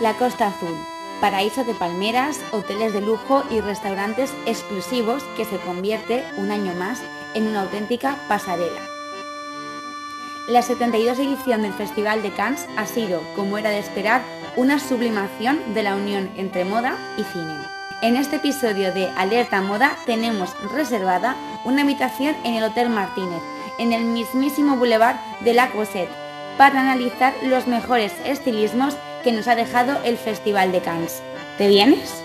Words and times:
La 0.00 0.14
Costa 0.14 0.46
Azul, 0.46 0.76
paraíso 1.20 1.64
de 1.64 1.74
palmeras, 1.74 2.38
hoteles 2.52 2.92
de 2.92 3.00
lujo 3.00 3.42
y 3.50 3.60
restaurantes 3.60 4.32
exclusivos 4.46 5.24
que 5.36 5.44
se 5.44 5.56
convierte 5.56 6.24
un 6.36 6.52
año 6.52 6.72
más 6.74 7.00
en 7.34 7.48
una 7.48 7.62
auténtica 7.62 8.16
pasarela. 8.28 8.80
La 10.46 10.62
72 10.62 11.18
edición 11.18 11.62
del 11.62 11.72
Festival 11.72 12.22
de 12.22 12.30
Cannes 12.30 12.68
ha 12.76 12.86
sido, 12.86 13.24
como 13.34 13.58
era 13.58 13.70
de 13.70 13.80
esperar, 13.80 14.22
una 14.54 14.78
sublimación 14.78 15.58
de 15.74 15.82
la 15.82 15.96
unión 15.96 16.30
entre 16.36 16.64
moda 16.64 16.96
y 17.16 17.24
cine. 17.24 17.56
En 18.00 18.14
este 18.14 18.36
episodio 18.36 18.94
de 18.94 19.08
Alerta 19.16 19.60
Moda 19.60 19.96
tenemos 20.06 20.54
reservada 20.72 21.34
una 21.64 21.82
habitación 21.82 22.36
en 22.44 22.54
el 22.54 22.62
Hotel 22.62 22.88
Martínez, 22.88 23.42
en 23.80 23.92
el 23.92 24.04
mismísimo 24.04 24.76
Boulevard 24.76 25.16
de 25.40 25.54
la 25.54 25.70
Cosette, 25.72 26.08
para 26.56 26.80
analizar 26.80 27.34
los 27.42 27.66
mejores 27.66 28.12
estilismos 28.24 28.96
que 29.22 29.32
nos 29.32 29.48
ha 29.48 29.54
dejado 29.54 29.98
el 30.04 30.16
Festival 30.16 30.72
de 30.72 30.80
Cannes. 30.80 31.22
¿Te 31.56 31.68
vienes? 31.68 32.22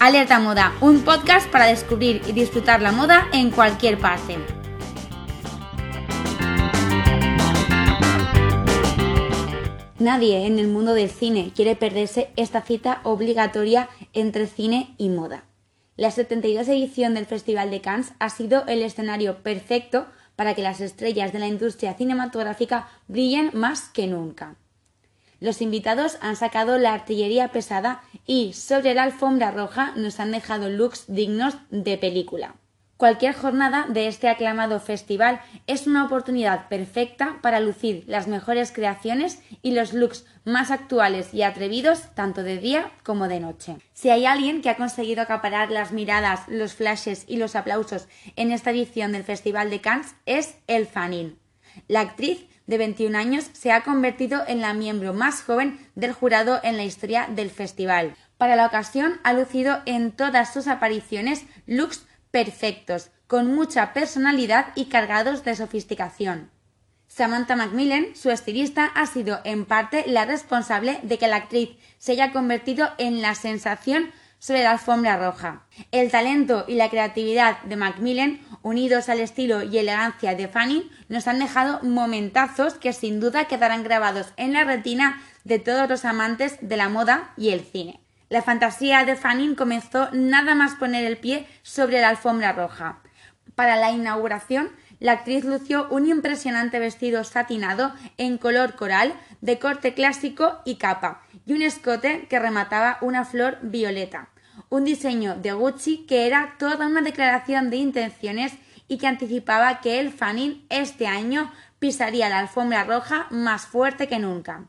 Alerta 0.00 0.38
Moda, 0.38 0.72
un 0.80 1.00
podcast 1.00 1.50
para 1.50 1.66
descubrir 1.66 2.22
y 2.28 2.32
disfrutar 2.32 2.80
la 2.80 2.92
moda 2.92 3.28
en 3.32 3.50
cualquier 3.50 3.98
parte. 3.98 4.36
Nadie 9.98 10.46
en 10.46 10.60
el 10.60 10.68
mundo 10.68 10.94
del 10.94 11.10
cine 11.10 11.52
quiere 11.54 11.74
perderse 11.74 12.30
esta 12.36 12.62
cita 12.62 13.00
obligatoria 13.02 13.88
entre 14.12 14.46
cine 14.46 14.94
y 14.96 15.08
moda. 15.08 15.47
La 15.98 16.12
72 16.12 16.68
edición 16.68 17.14
del 17.14 17.26
Festival 17.26 17.72
de 17.72 17.80
Cannes 17.80 18.12
ha 18.20 18.30
sido 18.30 18.64
el 18.68 18.82
escenario 18.82 19.42
perfecto 19.42 20.06
para 20.36 20.54
que 20.54 20.62
las 20.62 20.80
estrellas 20.80 21.32
de 21.32 21.40
la 21.40 21.48
industria 21.48 21.94
cinematográfica 21.94 22.88
brillen 23.08 23.50
más 23.52 23.88
que 23.88 24.06
nunca. 24.06 24.54
Los 25.40 25.60
invitados 25.60 26.16
han 26.20 26.36
sacado 26.36 26.78
la 26.78 26.94
artillería 26.94 27.50
pesada 27.50 28.02
y 28.26 28.52
sobre 28.52 28.94
la 28.94 29.02
alfombra 29.02 29.50
roja 29.50 29.92
nos 29.96 30.20
han 30.20 30.30
dejado 30.30 30.70
looks 30.70 31.06
dignos 31.08 31.56
de 31.70 31.98
película. 31.98 32.54
Cualquier 32.98 33.32
jornada 33.32 33.86
de 33.88 34.08
este 34.08 34.28
aclamado 34.28 34.80
festival 34.80 35.40
es 35.68 35.86
una 35.86 36.04
oportunidad 36.04 36.66
perfecta 36.66 37.38
para 37.42 37.60
lucir 37.60 38.02
las 38.08 38.26
mejores 38.26 38.72
creaciones 38.72 39.38
y 39.62 39.70
los 39.70 39.92
looks 39.92 40.26
más 40.44 40.72
actuales 40.72 41.32
y 41.32 41.44
atrevidos 41.44 42.12
tanto 42.16 42.42
de 42.42 42.58
día 42.58 42.90
como 43.04 43.28
de 43.28 43.38
noche. 43.38 43.76
Si 43.92 44.10
hay 44.10 44.26
alguien 44.26 44.62
que 44.62 44.70
ha 44.70 44.76
conseguido 44.76 45.22
acaparar 45.22 45.70
las 45.70 45.92
miradas, 45.92 46.40
los 46.48 46.74
flashes 46.74 47.24
y 47.28 47.36
los 47.36 47.54
aplausos 47.54 48.08
en 48.34 48.50
esta 48.50 48.72
edición 48.72 49.12
del 49.12 49.22
Festival 49.22 49.70
de 49.70 49.80
Cannes 49.80 50.16
es 50.26 50.56
El 50.66 50.88
Fanin. 50.88 51.38
La 51.86 52.00
actriz 52.00 52.48
de 52.66 52.78
21 52.78 53.16
años 53.16 53.48
se 53.52 53.70
ha 53.70 53.84
convertido 53.84 54.42
en 54.48 54.60
la 54.60 54.74
miembro 54.74 55.14
más 55.14 55.42
joven 55.42 55.78
del 55.94 56.12
jurado 56.12 56.58
en 56.64 56.76
la 56.76 56.82
historia 56.82 57.28
del 57.30 57.50
festival. 57.50 58.16
Para 58.38 58.56
la 58.56 58.66
ocasión 58.66 59.20
ha 59.22 59.34
lucido 59.34 59.82
en 59.86 60.10
todas 60.10 60.52
sus 60.52 60.66
apariciones 60.66 61.44
looks 61.66 62.04
perfectos, 62.30 63.10
con 63.26 63.54
mucha 63.54 63.92
personalidad 63.92 64.68
y 64.74 64.86
cargados 64.86 65.44
de 65.44 65.56
sofisticación. 65.56 66.50
Samantha 67.08 67.56
Macmillan, 67.56 68.14
su 68.14 68.30
estilista, 68.30 68.86
ha 68.86 69.06
sido 69.06 69.40
en 69.44 69.64
parte 69.64 70.04
la 70.06 70.24
responsable 70.24 71.00
de 71.02 71.18
que 71.18 71.26
la 71.26 71.36
actriz 71.36 71.70
se 71.98 72.12
haya 72.12 72.32
convertido 72.32 72.90
en 72.98 73.22
la 73.22 73.34
sensación 73.34 74.12
sobre 74.38 74.62
la 74.62 74.72
alfombra 74.72 75.16
roja. 75.16 75.62
El 75.90 76.10
talento 76.10 76.64
y 76.68 76.74
la 76.74 76.90
creatividad 76.90 77.60
de 77.62 77.76
Macmillan, 77.76 78.40
unidos 78.62 79.08
al 79.08 79.20
estilo 79.20 79.62
y 79.62 79.78
elegancia 79.78 80.34
de 80.34 80.48
Fanny, 80.48 80.90
nos 81.08 81.26
han 81.26 81.38
dejado 81.38 81.80
momentazos 81.82 82.74
que 82.74 82.92
sin 82.92 83.20
duda 83.20 83.46
quedarán 83.46 83.82
grabados 83.82 84.28
en 84.36 84.52
la 84.52 84.64
retina 84.64 85.20
de 85.44 85.58
todos 85.58 85.88
los 85.88 86.04
amantes 86.04 86.58
de 86.60 86.76
la 86.76 86.88
moda 86.88 87.32
y 87.36 87.50
el 87.50 87.60
cine. 87.60 88.00
La 88.28 88.42
fantasía 88.42 89.04
de 89.06 89.16
Fanning 89.16 89.54
comenzó 89.54 90.10
nada 90.12 90.54
más 90.54 90.74
poner 90.74 91.06
el 91.06 91.16
pie 91.16 91.46
sobre 91.62 92.00
la 92.00 92.10
alfombra 92.10 92.52
roja. 92.52 93.00
Para 93.54 93.76
la 93.76 93.90
inauguración, 93.90 94.70
la 95.00 95.12
actriz 95.12 95.44
lució 95.44 95.88
un 95.88 96.06
impresionante 96.06 96.78
vestido 96.78 97.24
satinado 97.24 97.94
en 98.18 98.36
color 98.36 98.74
coral, 98.74 99.14
de 99.40 99.58
corte 99.58 99.94
clásico 99.94 100.58
y 100.66 100.76
capa, 100.76 101.22
y 101.46 101.54
un 101.54 101.62
escote 101.62 102.26
que 102.28 102.38
remataba 102.38 102.98
una 103.00 103.24
flor 103.24 103.58
violeta. 103.62 104.28
Un 104.68 104.84
diseño 104.84 105.34
de 105.36 105.52
Gucci 105.52 106.04
que 106.06 106.26
era 106.26 106.56
toda 106.58 106.86
una 106.86 107.00
declaración 107.00 107.70
de 107.70 107.76
intenciones 107.76 108.52
y 108.88 108.98
que 108.98 109.06
anticipaba 109.06 109.80
que 109.80 110.00
el 110.00 110.12
Fanning 110.12 110.66
este 110.68 111.06
año 111.06 111.50
pisaría 111.78 112.28
la 112.28 112.40
alfombra 112.40 112.84
roja 112.84 113.26
más 113.30 113.66
fuerte 113.66 114.06
que 114.06 114.18
nunca. 114.18 114.66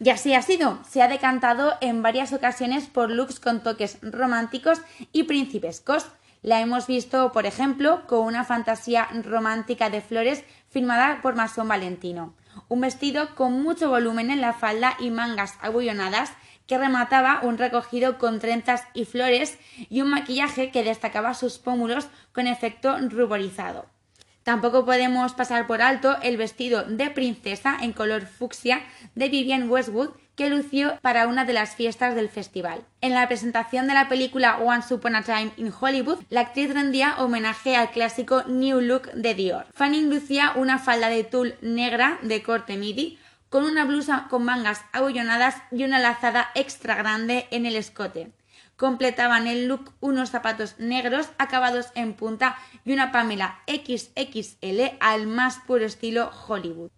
Y 0.00 0.10
así 0.10 0.32
ha 0.34 0.42
sido, 0.42 0.78
se 0.88 1.02
ha 1.02 1.08
decantado 1.08 1.74
en 1.80 2.02
varias 2.02 2.32
ocasiones 2.32 2.86
por 2.86 3.10
looks 3.10 3.40
con 3.40 3.62
toques 3.62 3.98
románticos 4.00 4.80
y 5.12 5.24
principescos. 5.24 6.06
La 6.40 6.60
hemos 6.60 6.86
visto, 6.86 7.32
por 7.32 7.46
ejemplo, 7.46 8.06
con 8.06 8.20
una 8.20 8.44
fantasía 8.44 9.08
romántica 9.24 9.90
de 9.90 10.00
flores 10.00 10.44
firmada 10.68 11.20
por 11.20 11.34
Masón 11.34 11.66
Valentino. 11.66 12.34
Un 12.68 12.80
vestido 12.82 13.34
con 13.34 13.60
mucho 13.60 13.90
volumen 13.90 14.30
en 14.30 14.40
la 14.40 14.52
falda 14.52 14.96
y 15.00 15.10
mangas 15.10 15.54
abullonadas 15.60 16.32
que 16.68 16.78
remataba 16.78 17.40
un 17.42 17.58
recogido 17.58 18.18
con 18.18 18.38
trenzas 18.38 18.84
y 18.94 19.04
flores 19.04 19.58
y 19.90 20.02
un 20.02 20.10
maquillaje 20.10 20.70
que 20.70 20.84
destacaba 20.84 21.34
sus 21.34 21.58
pómulos 21.58 22.06
con 22.32 22.46
efecto 22.46 22.96
ruborizado. 23.08 23.86
Tampoco 24.48 24.86
podemos 24.86 25.34
pasar 25.34 25.66
por 25.66 25.82
alto 25.82 26.16
el 26.22 26.38
vestido 26.38 26.82
de 26.84 27.10
princesa 27.10 27.76
en 27.82 27.92
color 27.92 28.24
fucsia 28.24 28.80
de 29.14 29.28
Vivienne 29.28 29.68
Westwood 29.68 30.12
que 30.36 30.48
lució 30.48 30.98
para 31.02 31.26
una 31.26 31.44
de 31.44 31.52
las 31.52 31.74
fiestas 31.74 32.14
del 32.14 32.30
festival. 32.30 32.80
En 33.02 33.12
la 33.12 33.28
presentación 33.28 33.88
de 33.88 33.92
la 33.92 34.08
película 34.08 34.56
Once 34.56 34.94
Upon 34.94 35.16
a 35.16 35.22
Time 35.22 35.52
in 35.58 35.70
Hollywood, 35.78 36.20
la 36.30 36.40
actriz 36.40 36.72
rendía 36.72 37.16
homenaje 37.18 37.76
al 37.76 37.90
clásico 37.90 38.42
New 38.46 38.80
Look 38.80 39.12
de 39.12 39.34
Dior. 39.34 39.66
Fanning 39.74 40.08
lucía 40.08 40.52
una 40.56 40.78
falda 40.78 41.10
de 41.10 41.24
tul 41.24 41.54
negra 41.60 42.18
de 42.22 42.42
corte 42.42 42.78
midi 42.78 43.18
con 43.50 43.64
una 43.64 43.84
blusa 43.84 44.28
con 44.30 44.46
mangas 44.46 44.82
abullonadas 44.94 45.56
y 45.70 45.84
una 45.84 45.98
lazada 45.98 46.48
extra 46.54 46.94
grande 46.94 47.48
en 47.50 47.66
el 47.66 47.76
escote 47.76 48.32
completaban 48.78 49.46
el 49.46 49.66
look 49.66 49.92
unos 50.00 50.30
zapatos 50.30 50.76
negros 50.78 51.28
acabados 51.36 51.88
en 51.94 52.14
punta 52.14 52.56
y 52.84 52.92
una 52.94 53.12
Pamela 53.12 53.58
XXL 53.66 54.96
al 55.00 55.26
más 55.26 55.58
puro 55.66 55.84
estilo 55.84 56.30
Hollywood. 56.46 56.90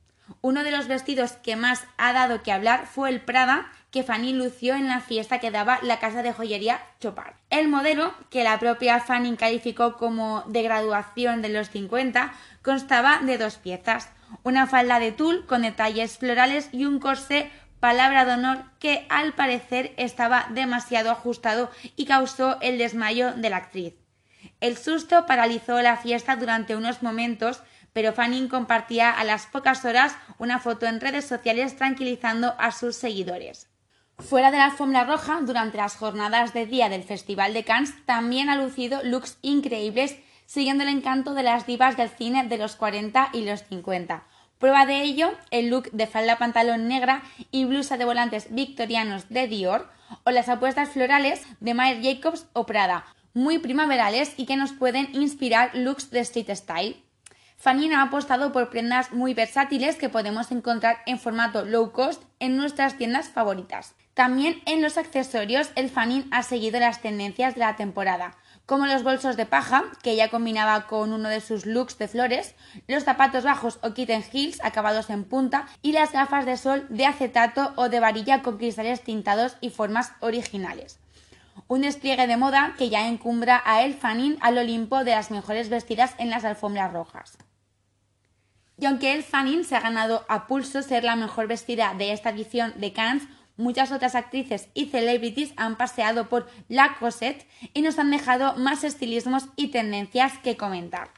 Uno 0.43 0.63
de 0.63 0.71
los 0.71 0.87
vestidos 0.87 1.33
que 1.33 1.57
más 1.57 1.85
ha 1.97 2.13
dado 2.13 2.43
que 2.43 2.53
hablar 2.53 2.87
fue 2.87 3.09
el 3.09 3.21
Prada 3.21 3.73
que 3.91 4.05
Fanny 4.05 4.33
lució 4.33 4.75
en 4.75 4.87
la 4.89 5.01
fiesta 5.01 5.41
que 5.41 5.51
daba 5.51 5.81
la 5.83 5.99
casa 5.99 6.23
de 6.23 6.33
joyería 6.33 6.81
Chopard. 7.01 7.35
El 7.49 7.67
modelo, 7.67 8.15
que 8.31 8.45
la 8.45 8.59
propia 8.61 9.01
Fanny 9.01 9.37
calificó 9.37 9.97
como 9.97 10.45
de 10.47 10.63
graduación 10.63 11.43
de 11.43 11.49
los 11.49 11.71
50, 11.71 12.33
constaba 12.63 13.19
de 13.23 13.39
dos 13.39 13.57
piezas, 13.57 14.11
una 14.45 14.67
falda 14.69 15.01
de 15.01 15.13
tul 15.13 15.45
con 15.47 15.63
detalles 15.63 16.19
florales 16.19 16.69
y 16.73 16.85
un 16.85 17.01
corsé 17.01 17.51
palabra 17.81 18.25
de 18.25 18.33
honor 18.33 18.65
que 18.79 19.07
al 19.09 19.33
parecer 19.33 19.95
estaba 19.97 20.47
demasiado 20.51 21.11
ajustado 21.11 21.71
y 21.97 22.05
causó 22.05 22.61
el 22.61 22.79
desmayo 22.79 23.33
de 23.33 23.51
la 23.51 23.57
actriz. 23.57 23.95
El 24.61 24.77
susto 24.77 25.27
paralizó 25.27 25.81
la 25.81 25.97
fiesta 25.97 26.37
durante 26.37 26.77
unos 26.77 27.03
momentos, 27.03 27.63
pero 27.93 28.13
Fanning 28.13 28.49
compartía 28.49 29.11
a 29.11 29.25
las 29.25 29.47
pocas 29.47 29.85
horas 29.85 30.17
una 30.39 30.59
foto 30.61 30.87
en 30.87 31.01
redes 31.01 31.27
sociales 31.27 31.77
tranquilizando 31.77 32.55
a 32.59 32.71
sus 32.71 32.97
seguidores. 32.97 33.69
Fuera 34.19 34.51
de 34.51 34.59
la 34.59 34.67
alfombra 34.67 35.05
roja, 35.05 35.41
durante 35.41 35.79
las 35.79 35.97
jornadas 35.97 36.53
de 36.53 36.67
día 36.67 36.91
del 36.91 37.05
Festival 37.05 37.55
de 37.55 37.65
Cannes, 37.65 37.95
también 38.05 38.51
ha 38.51 38.57
lucido 38.57 39.03
looks 39.03 39.39
increíbles 39.41 40.17
siguiendo 40.45 40.83
el 40.83 40.91
encanto 40.91 41.33
de 41.33 41.43
las 41.43 41.67
divas 41.67 41.97
del 41.97 42.11
cine 42.11 42.45
de 42.47 42.59
los 42.59 42.77
40 42.77 43.31
y 43.33 43.45
los 43.45 43.63
50. 43.65 44.25
Prueba 44.61 44.85
de 44.85 45.01
ello 45.03 45.33
el 45.51 45.71
look 45.71 45.91
de 45.91 46.07
falda 46.07 46.37
pantalón 46.37 46.87
negra 46.87 47.23
y 47.51 47.65
blusa 47.65 47.97
de 47.97 48.05
volantes 48.05 48.49
victorianos 48.51 49.31
de 49.31 49.49
Dior 49.49 49.89
o 50.25 50.31
las 50.31 50.51
apuestas 50.51 50.91
florales 50.91 51.43
de 51.61 51.73
Mayer 51.73 52.03
Jacobs 52.03 52.47
o 52.53 52.67
Prada, 52.67 53.07
muy 53.33 53.59
primaverales 53.59 54.35
y 54.37 54.45
que 54.45 54.57
nos 54.57 54.73
pueden 54.73 55.09
inspirar 55.15 55.71
looks 55.75 56.11
de 56.11 56.21
street 56.21 56.55
style. 56.55 57.03
Fanny 57.57 57.91
ha 57.95 58.03
apostado 58.03 58.53
por 58.53 58.69
prendas 58.69 59.13
muy 59.13 59.33
versátiles 59.33 59.97
que 59.97 60.11
podemos 60.11 60.53
encontrar 60.53 60.99
en 61.07 61.19
formato 61.19 61.65
low 61.65 61.93
cost 61.93 62.23
en 62.39 62.59
nuestras 62.59 62.99
tiendas 62.99 63.31
favoritas. 63.31 63.95
También 64.13 64.61
en 64.67 64.83
los 64.83 64.99
accesorios 64.99 65.71
el 65.75 65.89
Fanny 65.89 66.27
ha 66.33 66.43
seguido 66.43 66.81
las 66.81 67.01
tendencias 67.01 67.55
de 67.55 67.61
la 67.61 67.77
temporada, 67.77 68.37
como 68.71 68.87
los 68.87 69.03
bolsos 69.03 69.37
de 69.37 69.47
paja, 69.47 69.83
que 70.01 70.13
ella 70.13 70.31
combinaba 70.31 70.87
con 70.87 71.13
uno 71.13 71.29
de 71.29 71.41
sus 71.41 71.67
looks 71.67 71.99
de 71.99 72.07
flores, 72.07 72.55
los 72.87 73.03
zapatos 73.03 73.43
bajos 73.43 73.81
o 73.83 73.95
kitten 73.95 74.23
heels 74.33 74.61
acabados 74.63 75.11
en 75.11 75.25
punta 75.25 75.67
y 75.83 75.91
las 75.91 76.13
gafas 76.13 76.47
de 76.47 76.57
sol 76.57 76.87
de 76.89 77.05
acetato 77.05 77.73
o 77.75 77.89
de 77.89 77.99
varilla 77.99 78.43
con 78.43 78.59
cristales 78.59 79.03
tintados 79.03 79.57
y 79.61 79.71
formas 79.71 80.13
originales. 80.21 81.01
un 81.67 81.81
despliegue 81.81 82.29
de 82.29 82.37
moda 82.37 82.77
que 82.79 82.91
ya 82.91 83.09
encumbra 83.09 83.61
a 83.67 83.83
El 83.83 83.99
al 84.41 84.59
Olimpo 84.59 85.03
de 85.03 85.17
las 85.17 85.33
mejores 85.33 85.69
vestidas 85.69 86.15
en 86.19 86.31
las 86.31 86.45
alfombras 86.45 86.93
rojas. 86.93 87.39
Y 88.79 88.87
aunque 88.87 89.15
El 89.15 89.25
se 89.65 89.75
ha 89.75 89.81
ganado 89.81 90.25
a 90.29 90.47
pulso 90.47 90.83
ser 90.83 91.03
la 91.03 91.17
mejor 91.17 91.49
vestida 91.49 91.93
de 91.99 92.13
esta 92.13 92.31
edición 92.31 92.73
de 92.77 92.93
Cannes, 92.93 93.25
muchas 93.57 93.93
otras 93.93 94.15
actrices 94.15 94.69
y 94.75 94.87
celebrities 94.87 95.53
han 95.57 95.77
paseado 95.77 96.29
por 96.29 96.49
La 96.69 96.97
Cosette 96.99 97.47
y 97.75 97.83
nos 97.83 97.99
han 97.99 98.11
dejado 98.11 98.57
más 98.57 98.85
estilismos 98.85 99.47
y 99.57 99.69
tendencias 99.69 100.39
que 100.39 100.57
comentar. 100.57 101.11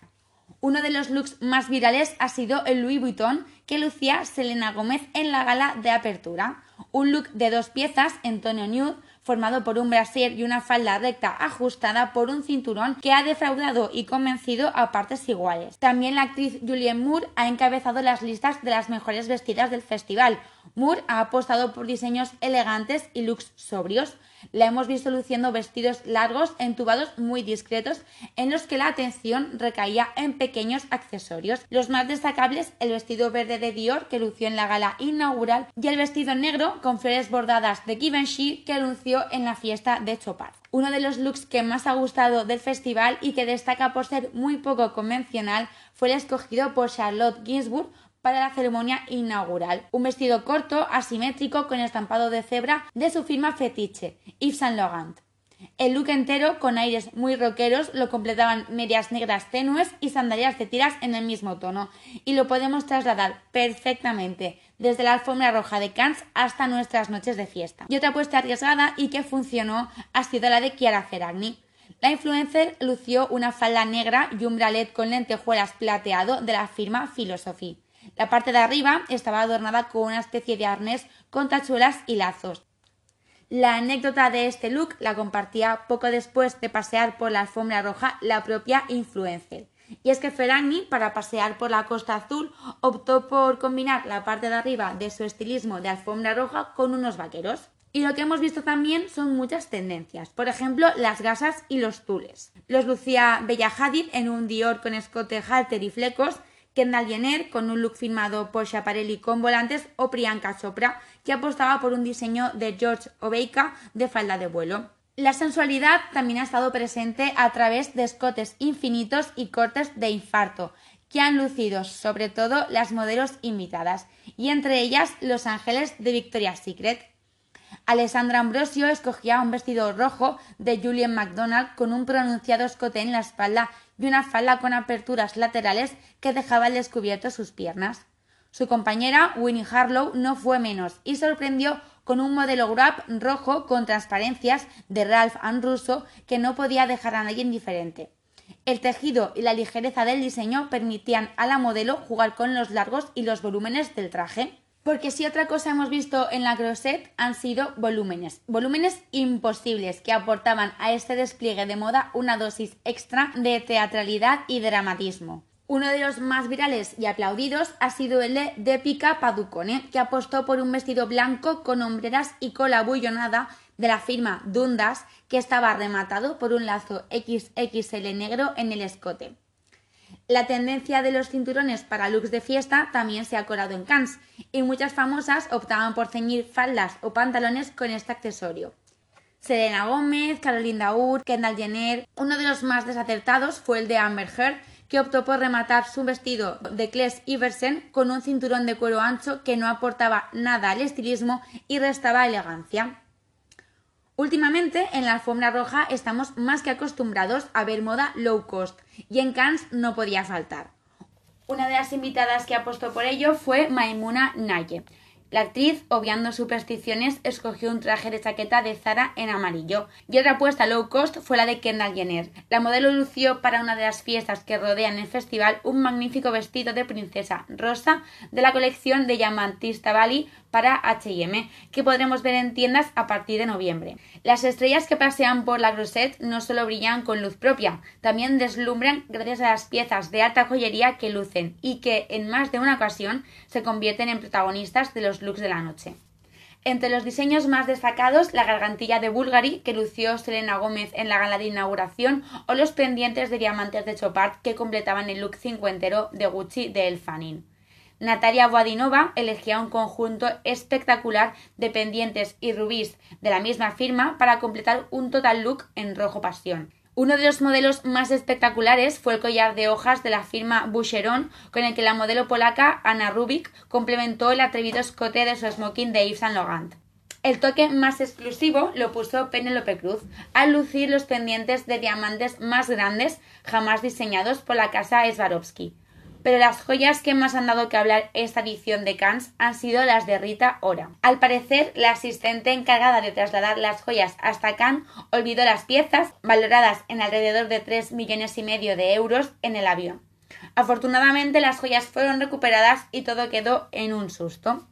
Uno 0.60 0.80
de 0.80 0.90
los 0.90 1.10
looks 1.10 1.42
más 1.42 1.68
virales 1.68 2.14
ha 2.20 2.28
sido 2.28 2.64
el 2.66 2.82
Louis 2.82 3.00
Vuitton 3.00 3.44
que 3.66 3.78
lucía 3.78 4.24
Selena 4.24 4.72
Gómez 4.72 5.02
en 5.12 5.32
la 5.32 5.42
gala 5.42 5.74
de 5.82 5.90
apertura. 5.90 6.62
Un 6.90 7.12
look 7.12 7.28
de 7.30 7.50
dos 7.50 7.70
piezas 7.70 8.14
en 8.22 8.40
tono 8.40 8.66
nude 8.66 8.94
formado 9.22 9.62
por 9.62 9.78
un 9.78 9.88
brasier 9.88 10.32
y 10.32 10.42
una 10.42 10.60
falda 10.60 10.98
recta 10.98 11.34
ajustada 11.38 12.12
por 12.12 12.28
un 12.28 12.42
cinturón 12.42 12.96
que 12.96 13.12
ha 13.12 13.22
defraudado 13.22 13.90
y 13.92 14.04
convencido 14.04 14.72
a 14.74 14.90
partes 14.90 15.28
iguales. 15.28 15.78
También 15.78 16.16
la 16.16 16.22
actriz 16.22 16.58
Julianne 16.60 17.04
Moore 17.04 17.28
ha 17.36 17.48
encabezado 17.48 18.02
las 18.02 18.22
listas 18.22 18.62
de 18.62 18.70
las 18.70 18.90
mejores 18.90 19.28
vestidas 19.28 19.70
del 19.70 19.82
festival. 19.82 20.40
Moore 20.74 21.04
ha 21.06 21.20
apostado 21.20 21.72
por 21.72 21.86
diseños 21.86 22.32
elegantes 22.40 23.08
y 23.14 23.22
looks 23.22 23.52
sobrios. 23.56 24.16
La 24.50 24.66
hemos 24.66 24.88
visto 24.88 25.10
luciendo 25.10 25.52
vestidos 25.52 26.04
largos, 26.04 26.54
entubados 26.58 27.16
muy 27.16 27.42
discretos, 27.42 28.02
en 28.34 28.50
los 28.50 28.62
que 28.62 28.76
la 28.76 28.88
atención 28.88 29.58
recaía 29.58 30.08
en 30.16 30.36
pequeños 30.36 30.84
accesorios. 30.90 31.60
Los 31.70 31.90
más 31.90 32.08
destacables, 32.08 32.72
el 32.80 32.90
vestido 32.90 33.30
verde 33.30 33.58
de 33.58 33.70
Dior, 33.70 34.08
que 34.08 34.18
lució 34.18 34.48
en 34.48 34.56
la 34.56 34.66
gala 34.66 34.96
inaugural, 34.98 35.68
y 35.80 35.86
el 35.86 35.96
vestido 35.96 36.34
negro 36.34 36.71
con 36.80 36.98
flores 36.98 37.30
bordadas 37.30 37.84
de 37.86 37.96
Givenchy, 37.96 38.64
que 38.64 38.78
lució 38.78 39.24
en 39.30 39.44
la 39.44 39.54
fiesta 39.54 40.00
de 40.00 40.18
Chopard. 40.18 40.54
Uno 40.70 40.90
de 40.90 41.00
los 41.00 41.18
looks 41.18 41.44
que 41.44 41.62
más 41.62 41.86
ha 41.86 41.92
gustado 41.92 42.44
del 42.44 42.60
festival 42.60 43.18
y 43.20 43.32
que 43.32 43.44
destaca 43.44 43.92
por 43.92 44.06
ser 44.06 44.30
muy 44.32 44.56
poco 44.56 44.92
convencional 44.94 45.68
fue 45.92 46.08
el 46.08 46.16
escogido 46.16 46.72
por 46.72 46.90
Charlotte 46.90 47.44
Ginsburg 47.44 47.90
para 48.22 48.40
la 48.40 48.54
ceremonia 48.54 49.02
inaugural. 49.08 49.86
Un 49.90 50.04
vestido 50.04 50.44
corto, 50.44 50.86
asimétrico, 50.90 51.66
con 51.66 51.80
estampado 51.80 52.30
de 52.30 52.42
cebra 52.42 52.84
de 52.94 53.10
su 53.10 53.24
firma 53.24 53.52
fetiche, 53.52 54.16
Yves 54.38 54.58
Saint 54.58 54.76
Laurent. 54.76 55.18
El 55.78 55.92
look 55.92 56.08
entero, 56.08 56.58
con 56.58 56.78
aires 56.78 57.14
muy 57.14 57.36
rockeros, 57.36 57.94
lo 57.94 58.08
completaban 58.08 58.66
medias 58.68 59.12
negras 59.12 59.50
tenues 59.50 59.94
y 60.00 60.10
sandalias 60.10 60.58
de 60.58 60.66
tiras 60.66 60.94
en 61.02 61.14
el 61.14 61.24
mismo 61.24 61.58
tono, 61.58 61.88
y 62.24 62.34
lo 62.34 62.48
podemos 62.48 62.86
trasladar 62.86 63.42
perfectamente 63.52 64.60
desde 64.82 65.04
la 65.04 65.12
alfombra 65.12 65.52
roja 65.52 65.78
de 65.78 65.92
Cannes 65.92 66.24
hasta 66.34 66.66
nuestras 66.66 67.08
noches 67.08 67.36
de 67.36 67.46
fiesta. 67.46 67.86
Y 67.88 67.96
otra 67.96 68.08
apuesta 68.08 68.38
arriesgada 68.38 68.94
y 68.96 69.10
que 69.10 69.22
funcionó 69.22 69.88
ha 70.12 70.24
sido 70.24 70.50
la 70.50 70.60
de 70.60 70.74
Chiara 70.74 71.04
Ferragni. 71.04 71.62
La 72.00 72.10
influencer 72.10 72.76
lució 72.80 73.28
una 73.28 73.52
falda 73.52 73.84
negra 73.84 74.28
y 74.38 74.44
un 74.44 74.56
bralet 74.56 74.92
con 74.92 75.10
lentejuelas 75.10 75.72
plateado 75.74 76.40
de 76.40 76.52
la 76.52 76.66
firma 76.66 77.12
Philosophy. 77.14 77.80
La 78.16 78.28
parte 78.28 78.50
de 78.50 78.58
arriba 78.58 79.02
estaba 79.08 79.42
adornada 79.42 79.84
con 79.84 80.02
una 80.02 80.18
especie 80.18 80.56
de 80.56 80.66
arnés 80.66 81.06
con 81.30 81.48
tachuelas 81.48 82.00
y 82.08 82.16
lazos. 82.16 82.64
La 83.48 83.76
anécdota 83.76 84.30
de 84.30 84.48
este 84.48 84.68
look 84.68 84.96
la 84.98 85.14
compartía 85.14 85.82
poco 85.86 86.08
después 86.08 86.60
de 86.60 86.70
pasear 86.70 87.18
por 87.18 87.30
la 87.30 87.42
alfombra 87.42 87.82
roja 87.82 88.18
la 88.20 88.42
propia 88.42 88.82
influencer. 88.88 89.68
Y 90.02 90.10
es 90.10 90.18
que 90.18 90.30
Ferragni, 90.30 90.82
para 90.82 91.12
pasear 91.12 91.58
por 91.58 91.70
la 91.70 91.84
Costa 91.84 92.16
Azul, 92.16 92.52
optó 92.80 93.28
por 93.28 93.58
combinar 93.58 94.06
la 94.06 94.24
parte 94.24 94.48
de 94.48 94.54
arriba 94.54 94.94
de 94.94 95.10
su 95.10 95.24
estilismo 95.24 95.80
de 95.80 95.88
alfombra 95.88 96.34
roja 96.34 96.72
con 96.74 96.94
unos 96.94 97.16
vaqueros. 97.16 97.68
Y 97.94 98.06
lo 98.06 98.14
que 98.14 98.22
hemos 98.22 98.40
visto 98.40 98.62
también 98.62 99.08
son 99.10 99.36
muchas 99.36 99.68
tendencias, 99.68 100.30
por 100.30 100.48
ejemplo, 100.48 100.86
las 100.96 101.20
gasas 101.20 101.64
y 101.68 101.78
los 101.78 102.06
tules. 102.06 102.52
Los 102.66 102.86
lucía 102.86 103.42
Bella 103.44 103.70
Hadid 103.76 104.06
en 104.12 104.30
un 104.30 104.48
Dior 104.48 104.80
con 104.80 104.94
escote 104.94 105.42
halter 105.46 105.82
y 105.82 105.90
flecos, 105.90 106.36
Kendall 106.74 107.06
Jenner 107.06 107.50
con 107.50 107.70
un 107.70 107.82
look 107.82 107.96
firmado 107.96 108.50
por 108.50 108.66
Schiaparelli 108.66 109.18
con 109.18 109.42
volantes 109.42 109.88
o 109.96 110.10
Priyanka 110.10 110.56
Chopra 110.56 111.02
que 111.22 111.34
apostaba 111.34 111.80
por 111.80 111.92
un 111.92 112.02
diseño 112.02 112.50
de 112.54 112.76
George 112.78 113.10
Obeika 113.20 113.74
de 113.92 114.08
falda 114.08 114.38
de 114.38 114.46
vuelo. 114.46 114.88
La 115.16 115.34
sensualidad 115.34 116.00
también 116.14 116.38
ha 116.38 116.44
estado 116.44 116.72
presente 116.72 117.34
a 117.36 117.50
través 117.52 117.94
de 117.94 118.02
escotes 118.02 118.56
infinitos 118.58 119.30
y 119.36 119.48
cortes 119.48 119.92
de 119.94 120.08
infarto, 120.08 120.72
que 121.10 121.20
han 121.20 121.36
lucido 121.36 121.84
sobre 121.84 122.30
todo 122.30 122.66
las 122.70 122.92
modelos 122.92 123.32
invitadas, 123.42 124.06
y 124.38 124.48
entre 124.48 124.80
ellas 124.80 125.12
los 125.20 125.46
ángeles 125.46 125.94
de 125.98 126.12
Victoria's 126.12 126.60
Secret. 126.60 127.12
Alessandra 127.84 128.40
Ambrosio 128.40 128.86
escogía 128.86 129.42
un 129.42 129.50
vestido 129.50 129.92
rojo 129.92 130.38
de 130.56 130.78
Julian 130.78 131.14
McDonald 131.14 131.74
con 131.74 131.92
un 131.92 132.06
pronunciado 132.06 132.64
escote 132.64 133.00
en 133.00 133.12
la 133.12 133.20
espalda 133.20 133.70
y 133.98 134.06
una 134.06 134.22
falda 134.22 134.60
con 134.60 134.72
aperturas 134.72 135.36
laterales 135.36 135.92
que 136.20 136.32
dejaba 136.32 136.66
al 136.66 136.74
descubierto 136.74 137.30
sus 137.30 137.50
piernas. 137.50 138.06
Su 138.50 138.66
compañera 138.66 139.34
Winnie 139.36 139.66
Harlow 139.70 140.12
no 140.14 140.36
fue 140.36 140.58
menos 140.58 141.00
y 141.04 141.16
sorprendió 141.16 141.82
con 142.04 142.20
un 142.20 142.34
modelo 142.34 142.72
grab 142.74 143.04
rojo 143.08 143.66
con 143.66 143.86
transparencias 143.86 144.66
de 144.88 145.04
Ralph 145.04 145.36
Russo 145.60 146.04
que 146.26 146.38
no 146.38 146.54
podía 146.54 146.86
dejar 146.86 147.14
a 147.14 147.24
nadie 147.24 147.42
indiferente. 147.42 148.10
El 148.64 148.80
tejido 148.80 149.32
y 149.34 149.42
la 149.42 149.54
ligereza 149.54 150.04
del 150.04 150.20
diseño 150.20 150.68
permitían 150.70 151.30
a 151.36 151.46
la 151.46 151.58
modelo 151.58 151.96
jugar 151.96 152.34
con 152.34 152.54
los 152.54 152.70
largos 152.70 153.08
y 153.14 153.22
los 153.22 153.42
volúmenes 153.42 153.94
del 153.94 154.10
traje. 154.10 154.58
Porque 154.82 155.12
si 155.12 155.26
otra 155.26 155.46
cosa 155.46 155.70
hemos 155.70 155.90
visto 155.90 156.28
en 156.30 156.42
la 156.42 156.56
Crosset 156.56 157.12
han 157.16 157.34
sido 157.34 157.72
volúmenes, 157.76 158.40
volúmenes 158.48 159.00
imposibles 159.12 160.00
que 160.00 160.12
aportaban 160.12 160.72
a 160.78 160.92
este 160.92 161.14
despliegue 161.14 161.66
de 161.66 161.76
moda 161.76 162.10
una 162.14 162.36
dosis 162.36 162.76
extra 162.84 163.32
de 163.36 163.60
teatralidad 163.60 164.40
y 164.48 164.58
dramatismo. 164.60 165.44
Uno 165.72 165.88
de 165.88 166.00
los 166.00 166.18
más 166.18 166.48
virales 166.48 166.94
y 166.98 167.06
aplaudidos 167.06 167.72
ha 167.80 167.88
sido 167.88 168.20
el 168.20 168.34
de 168.34 168.52
Depica 168.58 169.20
Paducone, 169.20 169.88
que 169.90 169.98
apostó 169.98 170.44
por 170.44 170.60
un 170.60 170.70
vestido 170.70 171.06
blanco 171.06 171.62
con 171.62 171.80
hombreras 171.80 172.34
y 172.40 172.52
cola 172.52 172.82
bullonada 172.82 173.48
de 173.78 173.88
la 173.88 173.98
firma 173.98 174.42
Dundas, 174.44 175.06
que 175.28 175.38
estaba 175.38 175.72
rematado 175.72 176.38
por 176.38 176.52
un 176.52 176.66
lazo 176.66 177.06
XXL 177.10 178.14
negro 178.18 178.52
en 178.58 178.70
el 178.70 178.82
escote. 178.82 179.34
La 180.28 180.46
tendencia 180.46 181.00
de 181.00 181.10
los 181.10 181.30
cinturones 181.30 181.84
para 181.84 182.10
looks 182.10 182.30
de 182.30 182.42
fiesta 182.42 182.90
también 182.92 183.24
se 183.24 183.38
ha 183.38 183.46
colado 183.46 183.74
en 183.74 183.86
Cannes 183.86 184.18
y 184.52 184.62
muchas 184.62 184.92
famosas 184.92 185.48
optaban 185.52 185.94
por 185.94 186.08
ceñir 186.08 186.44
faldas 186.44 186.98
o 187.00 187.14
pantalones 187.14 187.70
con 187.70 187.90
este 187.90 188.12
accesorio. 188.12 188.74
Selena 189.40 189.86
Gómez, 189.86 190.38
Caroline 190.38 190.80
Daur, 190.80 191.24
Kendall 191.24 191.56
Jenner. 191.56 192.06
Uno 192.14 192.36
de 192.36 192.46
los 192.46 192.62
más 192.62 192.86
desacertados 192.86 193.58
fue 193.58 193.80
el 193.80 193.88
de 193.88 193.96
Amber 193.96 194.28
Heard, 194.36 194.60
que 194.92 195.00
optó 195.00 195.24
por 195.24 195.38
rematar 195.38 195.88
su 195.88 196.04
vestido 196.04 196.58
de 196.70 196.90
Claes 196.90 197.22
Iversen 197.24 197.88
con 197.92 198.10
un 198.10 198.20
cinturón 198.20 198.66
de 198.66 198.76
cuero 198.76 199.00
ancho 199.00 199.42
que 199.42 199.56
no 199.56 199.66
aportaba 199.66 200.28
nada 200.34 200.70
al 200.70 200.82
estilismo 200.82 201.40
y 201.66 201.78
restaba 201.78 202.26
elegancia. 202.26 203.00
Últimamente 204.16 204.86
en 204.92 205.06
la 205.06 205.14
alfombra 205.14 205.50
roja 205.50 205.84
estamos 205.84 206.36
más 206.36 206.60
que 206.60 206.68
acostumbrados 206.68 207.46
a 207.54 207.64
ver 207.64 207.80
moda 207.80 208.12
low 208.16 208.46
cost 208.46 208.78
y 209.08 209.20
en 209.20 209.32
Cannes 209.32 209.66
no 209.70 209.94
podía 209.94 210.24
faltar. 210.24 210.72
Una 211.46 211.68
de 211.68 211.72
las 211.72 211.94
invitadas 211.94 212.44
que 212.44 212.54
apostó 212.54 212.92
por 212.92 213.06
ello 213.06 213.34
fue 213.34 213.70
Maimuna 213.70 214.34
Naye. 214.36 214.84
La 215.32 215.40
actriz, 215.40 215.86
obviando 215.88 216.30
supersticiones, 216.30 217.18
escogió 217.22 217.70
un 217.70 217.80
traje 217.80 218.10
de 218.10 218.20
chaqueta 218.20 218.60
de 218.60 218.74
Zara 218.74 219.14
en 219.16 219.30
amarillo. 219.30 219.88
Y 220.06 220.18
otra 220.18 220.32
apuesta 220.32 220.66
low 220.66 220.90
cost 220.90 221.20
fue 221.20 221.38
la 221.38 221.46
de 221.46 221.58
Kendall 221.58 221.94
Jenner. 221.94 222.30
La 222.50 222.60
modelo 222.60 222.92
lució 222.92 223.40
para 223.40 223.62
una 223.62 223.74
de 223.74 223.80
las 223.80 224.02
fiestas 224.02 224.44
que 224.44 224.58
rodean 224.58 224.98
el 224.98 225.06
festival 225.06 225.58
un 225.64 225.80
magnífico 225.80 226.30
vestido 226.32 226.74
de 226.74 226.84
princesa 226.84 227.46
rosa 227.48 228.02
de 228.30 228.42
la 228.42 228.52
colección 228.52 229.06
de 229.06 229.16
Diamantista 229.16 229.94
Bali 229.94 230.28
para 230.52 230.76
H&M, 230.76 231.50
que 231.72 231.82
podremos 231.82 232.22
ver 232.22 232.34
en 232.34 232.54
tiendas 232.54 232.92
a 232.94 233.08
partir 233.08 233.40
de 233.40 233.46
noviembre. 233.46 233.96
Las 234.22 234.44
estrellas 234.44 234.86
que 234.86 234.96
pasean 234.96 235.44
por 235.44 235.58
la 235.58 235.72
Grosset 235.72 236.20
no 236.20 236.40
solo 236.40 236.64
brillan 236.66 237.02
con 237.02 237.20
luz 237.20 237.36
propia, 237.36 237.80
también 238.00 238.38
deslumbran 238.38 239.04
gracias 239.08 239.40
a 239.40 239.50
las 239.50 239.64
piezas 239.64 240.12
de 240.12 240.22
alta 240.22 240.44
joyería 240.44 240.98
que 240.98 241.10
lucen 241.10 241.56
y 241.60 241.80
que 241.80 242.06
en 242.10 242.28
más 242.28 242.52
de 242.52 242.60
una 242.60 242.76
ocasión 242.76 243.24
se 243.46 243.64
convierten 243.64 244.08
en 244.08 244.20
protagonistas 244.20 244.94
de 244.94 245.00
los 245.00 245.22
looks 245.22 245.40
de 245.40 245.48
la 245.48 245.62
noche. 245.62 245.94
Entre 246.64 246.90
los 246.90 247.02
diseños 247.02 247.48
más 247.48 247.66
destacados, 247.66 248.34
la 248.34 248.44
gargantilla 248.44 249.00
de 249.00 249.08
Bulgari, 249.08 249.60
que 249.64 249.72
lució 249.72 250.16
Selena 250.16 250.58
Gómez 250.58 250.90
en 250.94 251.08
la 251.08 251.18
gala 251.18 251.38
de 251.38 251.46
inauguración, 251.46 252.22
o 252.46 252.54
los 252.54 252.70
pendientes 252.70 253.30
de 253.30 253.38
diamantes 253.38 253.84
de 253.84 253.96
Chopard 253.96 254.40
que 254.42 254.54
completaban 254.54 255.10
el 255.10 255.20
look 255.20 255.34
cincuentero 255.34 256.08
de 256.12 256.26
Gucci 256.26 256.68
de 256.68 256.86
El 256.86 256.98
Fanning. 256.98 257.51
Natalia 258.02 258.48
Boadinova 258.48 259.12
elegía 259.14 259.60
un 259.60 259.70
conjunto 259.70 260.26
espectacular 260.42 261.34
de 261.56 261.70
pendientes 261.70 262.36
y 262.40 262.52
rubíes 262.52 262.96
de 263.20 263.30
la 263.30 263.38
misma 263.38 263.70
firma 263.70 264.18
para 264.18 264.40
completar 264.40 264.88
un 264.90 265.12
total 265.12 265.44
look 265.44 265.66
en 265.76 265.94
rojo 265.94 266.20
pasión. 266.20 266.74
Uno 266.96 267.16
de 267.16 267.24
los 267.24 267.40
modelos 267.40 267.84
más 267.84 268.10
espectaculares 268.10 268.98
fue 268.98 269.14
el 269.14 269.20
collar 269.20 269.54
de 269.54 269.68
hojas 269.68 270.02
de 270.02 270.10
la 270.10 270.24
firma 270.24 270.66
Boucheron, 270.66 271.30
con 271.52 271.62
el 271.62 271.76
que 271.76 271.82
la 271.82 271.94
modelo 271.94 272.26
polaca 272.26 272.80
Anna 272.82 273.10
Rubik 273.10 273.52
complementó 273.68 274.32
el 274.32 274.40
atrevido 274.40 274.80
escote 274.80 275.24
de 275.24 275.36
su 275.36 275.48
smoking 275.48 275.92
de 275.92 276.08
Yves 276.08 276.18
Saint 276.18 276.34
Laurent. 276.34 276.74
El 277.22 277.38
toque 277.38 277.68
más 277.68 278.00
exclusivo 278.00 278.72
lo 278.74 278.90
puso 278.90 279.30
Penélope 279.30 279.78
Cruz 279.78 280.02
al 280.34 280.50
lucir 280.50 280.90
los 280.90 281.04
pendientes 281.04 281.66
de 281.66 281.78
diamantes 281.78 282.40
más 282.40 282.68
grandes 282.68 283.20
jamás 283.44 283.80
diseñados 283.80 284.38
por 284.38 284.56
la 284.56 284.72
casa 284.72 285.04
Swarovski. 285.14 285.76
Pero 286.22 286.38
las 286.38 286.62
joyas 286.62 287.02
que 287.02 287.14
más 287.14 287.34
han 287.34 287.46
dado 287.46 287.68
que 287.68 287.76
hablar 287.76 288.10
esta 288.14 288.40
edición 288.40 288.84
de 288.84 288.96
Cannes 288.96 289.32
han 289.38 289.54
sido 289.54 289.84
las 289.84 290.06
de 290.06 290.18
Rita 290.18 290.58
Ora. 290.60 290.90
Al 291.02 291.18
parecer, 291.18 291.72
la 291.74 291.90
asistente 291.90 292.52
encargada 292.52 293.00
de 293.00 293.12
trasladar 293.12 293.58
las 293.58 293.82
joyas 293.82 294.14
hasta 294.20 294.56
Cannes 294.56 294.84
olvidó 295.10 295.44
las 295.44 295.64
piezas, 295.64 296.14
valoradas 296.22 296.84
en 296.88 297.02
alrededor 297.02 297.48
de 297.48 297.60
3 297.60 297.92
millones 297.92 298.38
y 298.38 298.42
medio 298.42 298.76
de 298.76 298.94
euros, 298.94 299.32
en 299.42 299.56
el 299.56 299.66
avión. 299.66 300.00
Afortunadamente, 300.54 301.40
las 301.40 301.58
joyas 301.58 301.84
fueron 301.84 302.20
recuperadas 302.20 302.86
y 302.92 303.02
todo 303.02 303.30
quedó 303.30 303.68
en 303.72 303.92
un 303.92 304.10
susto. 304.10 304.66